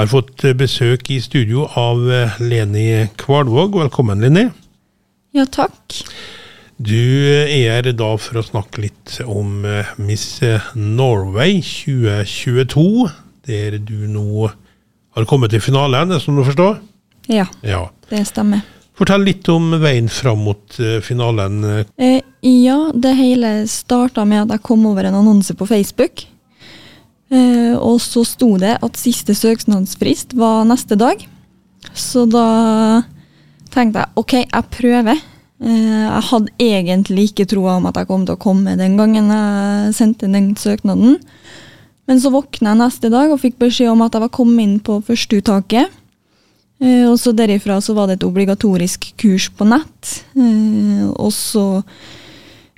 [0.00, 3.74] har fått besøk i studio av eh, Leni Kvalvåg.
[3.82, 4.46] Velkommen, Leni.
[5.36, 5.98] Ja, takk.
[6.80, 7.50] Du er
[7.82, 10.38] her da for å snakke litt om eh, Miss
[10.72, 12.86] Norway 2022,
[13.50, 16.78] der du nå har kommet til finalen, som du forstår?
[17.28, 17.90] Ja, Ja.
[18.08, 18.64] det stemmer.
[18.96, 21.60] Fortell litt om veien fram mot eh, finalen.
[22.00, 26.24] Eh, ja, det hele starta med at jeg kom over en annonse på Facebook.
[27.30, 31.22] Eh, og så sto det at siste søknadsfrist var neste dag.
[31.94, 33.02] Så da
[33.70, 35.20] tenkte jeg ok, jeg prøver.
[35.62, 39.30] Eh, jeg hadde egentlig ikke troa om at jeg kom til å komme den gangen
[39.30, 41.20] jeg sendte den søknaden.
[42.10, 44.78] Men så våkna jeg neste dag og fikk beskjed om at jeg var kommet inn
[44.82, 45.86] på førsteuttaket.
[46.82, 50.16] Eh, og så derifra så var det et obligatorisk kurs på nett.
[50.34, 51.84] Og så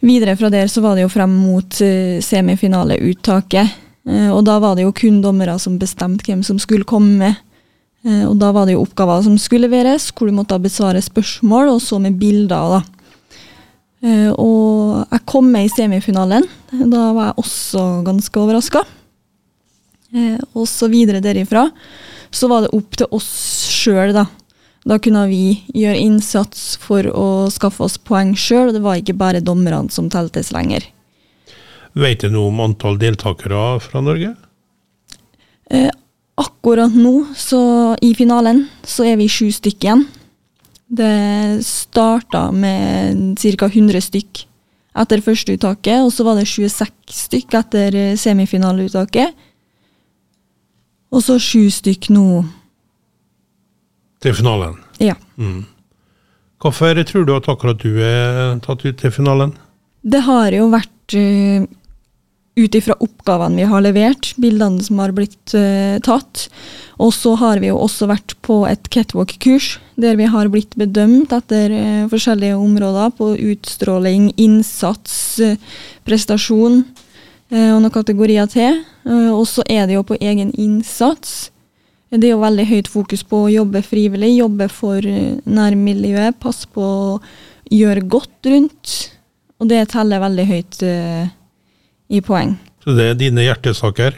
[0.04, 3.78] videre fra der så var det jo frem mot semifinaleuttaket.
[4.08, 7.34] Eh, og da var det jo kun dommere som bestemte hvem som skulle komme.
[8.02, 11.70] Eh, og da var det jo oppgaver som skulle leveres, hvor du måtte besvare spørsmål,
[11.76, 12.82] og så med bilder, da.
[14.02, 16.48] Eh, og jeg kom med i semifinalen.
[16.72, 18.84] Da var jeg også ganske overraska.
[20.52, 21.70] Og så videre derifra
[22.32, 23.30] så var det opp til oss
[23.72, 24.26] sjøl, da.
[24.84, 29.16] Da kunne vi gjøre innsats for å skaffe oss poeng sjøl, og det var ikke
[29.16, 30.84] bare dommerne som teltes lenger.
[31.92, 34.32] Vet du noe om antall deltakere fra Norge?
[35.72, 35.90] Eh,
[36.40, 37.60] akkurat nå, så
[38.00, 40.06] i finalen, så er vi sju stykker igjen.
[40.92, 43.68] Det starta med ca.
[43.68, 44.42] 100 stykk
[45.02, 49.36] etter førsteuttaket, og så var det 26 stykk etter eh, semifinaleuttaket.
[51.12, 52.26] Og så sju stykk nå.
[54.24, 54.78] Til finalen.
[55.00, 55.16] Ja.
[55.36, 55.64] Mm.
[56.62, 59.56] Hvorfor tror du at akkurat du er tatt ut til finalen?
[60.02, 61.64] Det har jo vært uh,
[62.58, 66.48] ut ifra oppgavene vi har levert, bildene som har blitt uh, tatt.
[67.00, 71.32] Og så har vi jo også vært på et catwalk-kurs, der vi har blitt bedømt
[71.32, 75.56] etter uh, forskjellige områder på utstråling, innsats, uh,
[76.08, 76.84] prestasjon
[77.52, 78.78] og noen kategorier til.
[79.04, 81.50] Og så er det jo på egen innsats.
[82.08, 86.80] Det er jo veldig høyt fokus på å jobbe frivillig, jobbe for nærmiljøet, passe på
[86.80, 87.18] å
[87.68, 88.94] gjøre godt rundt.
[89.60, 91.28] Og det teller veldig høyt eh,
[92.12, 92.56] i poeng.
[92.84, 94.16] Så det er dine hjertesaker.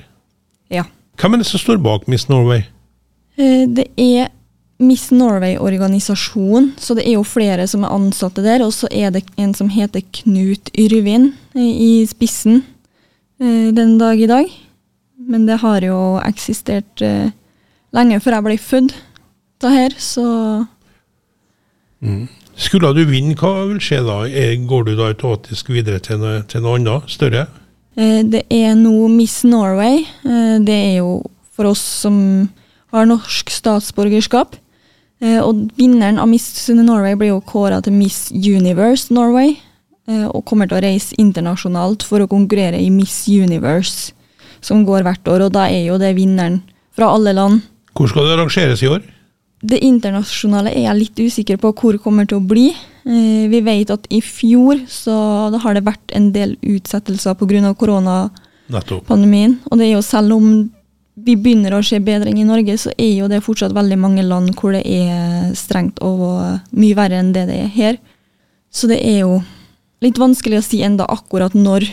[0.72, 0.86] Ja.
[1.20, 2.64] Hvem er det som står bak Miss Norway?
[3.38, 4.30] Eh, Det er
[4.82, 8.64] Miss Norway-organisasjon, så det er jo flere som er ansatte der.
[8.66, 12.62] Og så er det en som heter Knut Yrvin eh, i spissen
[13.40, 14.50] eh, den dag i dag.
[15.24, 17.00] Men det har jo eksistert
[17.94, 18.94] lenge før jeg ble født,
[19.62, 20.66] da her, så
[22.60, 24.18] Skulle du vinne, hva vil skje da?
[24.68, 27.46] Går du da automatisk videre til noe, til noe annet, større?
[27.96, 30.04] Eh, Det er nå Miss Norway.
[30.24, 31.22] Eh, Det er jo
[31.52, 32.48] for oss som
[32.92, 34.56] har norsk statsborgerskap.
[35.20, 39.56] Eh, Og vinneren av Miss Norway blir jo kåra til Miss Universe Norway.
[40.06, 44.12] Og kommer til å reise internasjonalt for å konkurrere i Miss Universe,
[44.60, 45.46] som går hvert år.
[45.46, 46.60] Og da er jo det vinneren
[46.94, 47.62] fra alle land.
[47.96, 49.00] Hvor skal det arrangeres i år?
[49.64, 52.74] Det internasjonale er jeg litt usikker på hvor det kommer til å bli.
[53.06, 55.14] Eh, Vi vet at i fjor så
[55.60, 57.74] har det vært en del utsettelser pga.
[57.74, 59.58] koronapandemien.
[59.70, 60.70] Og det er jo selv om
[61.14, 64.54] vi begynner å se bedring i Norge, så er jo det fortsatt veldig mange land
[64.58, 67.98] hvor det er strengt og mye verre enn det det er her.
[68.72, 69.42] Så det er jo
[70.02, 71.86] litt vanskelig å si enda akkurat når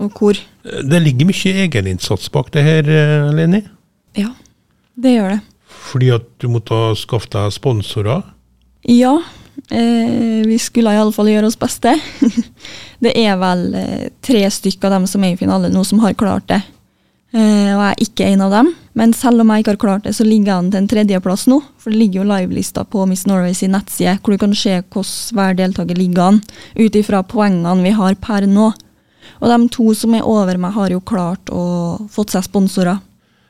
[0.00, 0.38] og hvor.
[0.64, 3.62] Det ligger mye egeninnsats bak det her, eh, Leni.
[4.16, 4.30] Ja,
[4.96, 5.40] det gjør det.
[5.90, 8.24] Fordi at du måtte skaffe deg sponsorer.
[8.88, 9.18] Ja,
[9.70, 11.94] eh, vi skulle iallfall gjøre oss beste.
[13.04, 16.18] det er vel eh, tre stykker av dem som er i finale nå, som har
[16.18, 16.60] klart det.
[17.30, 18.70] Eh, og jeg er ikke en av dem.
[18.98, 21.60] Men selv om jeg ikke har klart det, så ligger han til en tredjeplass nå.
[21.78, 25.36] For det ligger jo livelista på Miss Norway sin nettside, hvor du kan se hvordan
[25.38, 26.40] hver deltaker ligger an,
[26.74, 28.72] ut ifra poengene vi har per nå.
[29.40, 31.62] Og de to som er over meg, har jo klart å
[32.12, 32.98] fått seg sponsorer.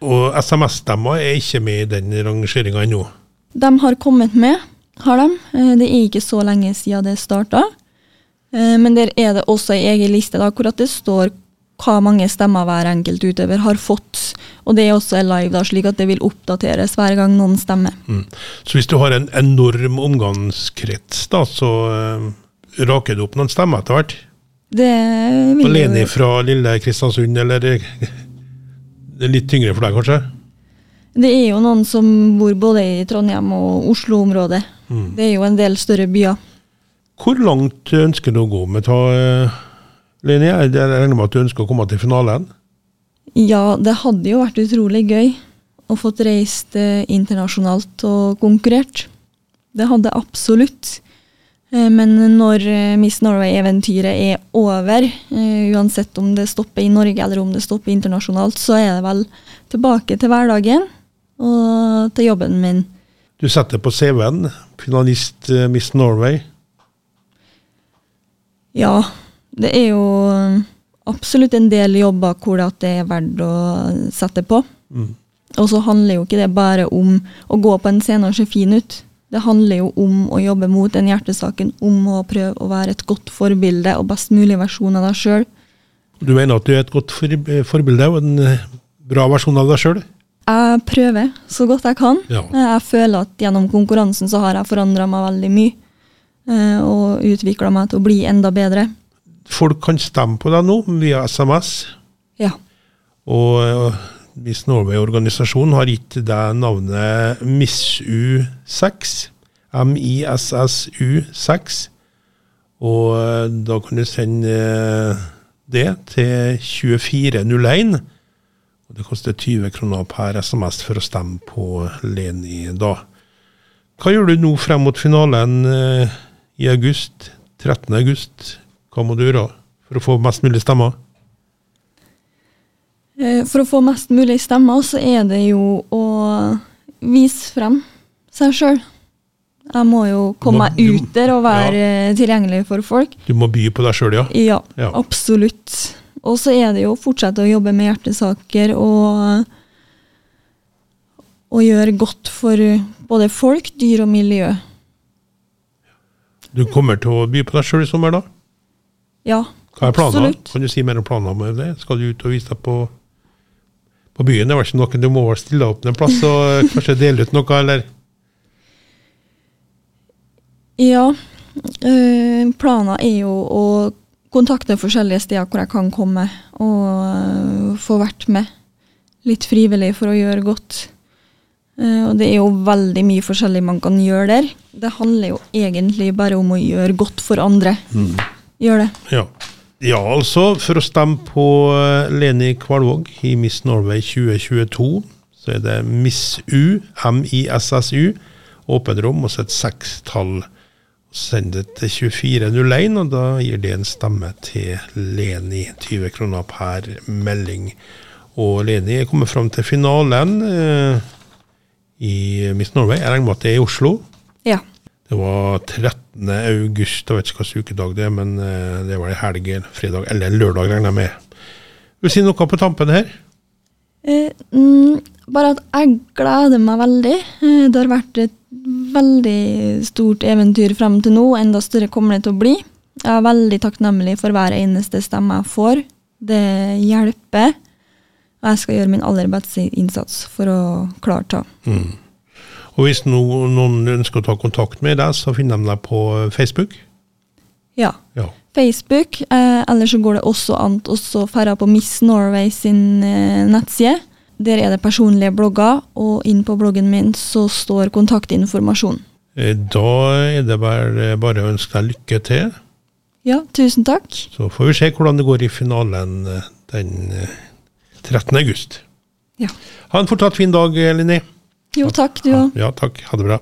[0.01, 3.03] Og SMS-stemmer er ikke med i den rangeringa ennå.
[3.53, 4.61] De har kommet med,
[5.05, 5.29] har de.
[5.55, 7.63] Eh, Det er ikke så lenge siden det starta.
[8.53, 11.31] Eh, Men der er det også ei egen liste da, hvor det står
[11.81, 14.35] hva mange stemmer hver enkelt utøver har fått.
[14.67, 17.95] Og det er også live, da, slik at det vil oppdateres hver gang noen stemmer.
[18.07, 18.27] Mm.
[18.65, 22.27] Så hvis du har en enorm omgangskrets, da, så uh,
[22.85, 24.17] raker du opp noen stemmer etter hvert?
[24.71, 24.91] Det
[25.57, 27.79] vil Og Leni fra lille Kristiansund, eller det
[29.25, 30.21] er litt tyngre for deg, kanskje?
[31.21, 32.07] Det er jo noen som
[32.39, 34.61] bor både i Trondheim og Oslo-området.
[34.91, 35.11] Mm.
[35.17, 36.39] Det er jo en del større byer.
[37.21, 38.97] Hvor langt ønsker du å gå med ta,
[40.27, 40.55] Linje?
[40.67, 42.49] Jeg regner med at du ønsker å komme til finalen?
[43.37, 45.31] Ja, det hadde jo vært utrolig gøy.
[45.91, 49.09] å fått reist eh, internasjonalt og konkurrert.
[49.75, 51.01] Det hadde absolutt.
[51.75, 57.19] Eh, Men når eh, Miss Norway-eventyret er over, eh, uansett om det stopper i Norge
[57.19, 59.25] eller om det stopper internasjonalt, så er det vel
[59.71, 60.87] tilbake til hverdagen
[61.41, 62.85] og til jobben min.
[63.41, 64.51] Du setter på CV-en
[64.81, 66.43] finalist eh, Miss Norway.
[68.77, 69.01] Ja,
[69.51, 70.03] det er jo
[71.11, 73.53] absolutt en del jobber hvor det er verdt å
[74.15, 74.61] sette på.
[74.93, 75.15] Mm.
[75.59, 77.17] Og så handler jo ikke det bare om
[77.49, 79.01] å gå på en scene og se fin ut.
[79.31, 83.05] Det handler jo om å jobbe mot den hjertesaken, om å prøve å være et
[83.07, 85.49] godt forbilde og best mulig versjon av deg sjøl.
[86.21, 88.65] Du mener at du er et godt forbilde og en eh,
[89.11, 90.03] bra versjon av deg sjøl?
[90.49, 92.19] Jeg prøver så godt jeg kan.
[92.31, 92.43] Ja.
[92.53, 95.73] Jeg føler at gjennom konkurransen så har jeg forandra meg veldig mye.
[96.51, 98.89] eh, Og utvikla meg til å bli enda bedre.
[99.51, 101.87] Folk kan stemme på deg nå via SMS.
[102.39, 102.51] Ja.
[103.27, 103.95] Og eh,
[104.41, 109.29] Miss Norway-organisasjonen har gitt deg navnet MISSU6.
[110.51, 111.89] M-I-S-S-U6.
[112.81, 114.57] Og eh, da kan du sende
[115.71, 118.01] det til 2401.
[118.91, 122.97] Og det koster 20 kroner per SMS for å stemme på Leni da.
[124.01, 126.11] Hva gjør du nå frem mot finalen eh,
[126.59, 127.31] i august?
[127.63, 127.95] 13.
[128.01, 128.57] august.
[128.91, 129.47] Hva må du gjøre
[129.87, 130.97] for å få mest mulig stemmer?
[133.21, 136.03] Eh, For å få mest mulig stemmer, så er det jo å
[137.05, 137.83] vise frem
[138.33, 138.81] seg sjøl.
[139.71, 142.15] Jeg må jo komme meg ut der og være ja.
[142.19, 143.13] tilgjengelig for folk.
[143.29, 144.25] Du må by på deg sjøl, ja.
[144.35, 144.91] Ja, Ja.
[144.99, 145.77] absolutt.
[146.27, 149.47] Og så er det jo å fortsette å jobbe med hjertesaker og,
[151.51, 152.61] og gjøre godt for
[153.09, 154.51] både folk, dyr og miljø.
[156.53, 158.23] Du kommer til å by på deg sjøl i sommer, da?
[159.29, 159.45] Ja,
[159.79, 160.31] Hva er planene?
[160.33, 160.51] absolutt.
[160.53, 161.71] Kan du si mer om planene med det?
[161.81, 162.77] Skal du ut og vise deg på,
[164.19, 164.51] på byen?
[164.51, 167.25] Det var ikke noe du må vel stille opp en plass og eh, kanskje dele
[167.25, 167.87] ut noe, eller?
[170.81, 173.65] Ja, øh, planen er jo å
[174.31, 176.29] kontakte forskjellige steder hvor jeg kan komme,
[176.63, 178.49] og øh, få vært med
[179.29, 180.81] litt frivillig for å gjøre godt.
[181.81, 184.51] Eh, og det er jo veldig mye forskjellig man kan gjøre der.
[184.73, 187.77] Det handler jo egentlig bare om å gjøre godt for andre.
[188.61, 188.89] Gjør det.
[189.15, 189.25] Ja.
[189.81, 194.91] ja, altså, for å stemme på eh, Leni Kvalvåg i Miss Norway 2022,
[195.41, 198.13] så er det Miss U, M-I-S-S-U,
[198.71, 200.43] åpent rom, og så et sekstall.
[201.11, 205.65] Send det til 2401, og da gir det en stemme til Leni.
[205.83, 207.73] 20 kroner per melding.
[208.39, 211.01] Og Leni er kommet fram til finalen eh,
[212.07, 213.01] i Miss Norway.
[213.01, 213.97] Jeg regner med at det er i Oslo.
[214.47, 214.61] Ja.
[215.11, 216.31] Det var 13.
[216.31, 220.07] august, jeg vet ikke hvilken ukedag det er, men eh, det var en helg, fredag
[220.15, 221.43] eller lørdag, regner jeg med.
[222.01, 223.11] Vil du si noe på tampen her?
[224.07, 225.01] Eh, mm,
[225.35, 227.17] bare at jeg gleder meg veldig.
[227.19, 228.37] Eh, det har vært et
[228.95, 231.25] veldig stort eventyr frem til nå.
[231.39, 232.55] Enda større kommer det til å bli.
[233.01, 235.83] Jeg er veldig takknemlig for hver eneste stemme jeg får.
[236.31, 236.45] Det
[236.83, 237.57] hjelper.
[238.41, 240.61] Og jeg skal gjøre min aller beste innsats for å
[241.05, 241.43] klare ta.
[242.77, 243.21] Og hvis no,
[243.53, 246.77] noen ønsker å ta kontakt med deg, så finner de deg på Facebook.
[247.77, 247.93] Ja.
[248.17, 248.31] Ja.
[248.57, 249.21] Facebook.
[249.29, 254.01] Eh, ellers så går det også an å dra på Miss Norway sin eh, nettside.
[254.41, 259.01] Der er det personlige blogger, og inn på bloggen min så står kontaktinformasjon.
[259.37, 259.85] Eh, Da
[260.39, 262.51] er det bare, bare å ønske deg lykke til.
[263.29, 264.09] Ja, tusen takk.
[264.09, 267.29] Så får vi se hvordan det går i finalen eh, den eh,
[268.03, 268.37] 13.
[268.41, 268.81] august.
[269.39, 269.49] Ja.
[269.93, 271.21] Ha en fortsatt fin dag, Linni.
[271.77, 272.57] Jo, takk, du òg.
[272.59, 272.99] Ja, takk.
[273.11, 273.39] Ha det bra.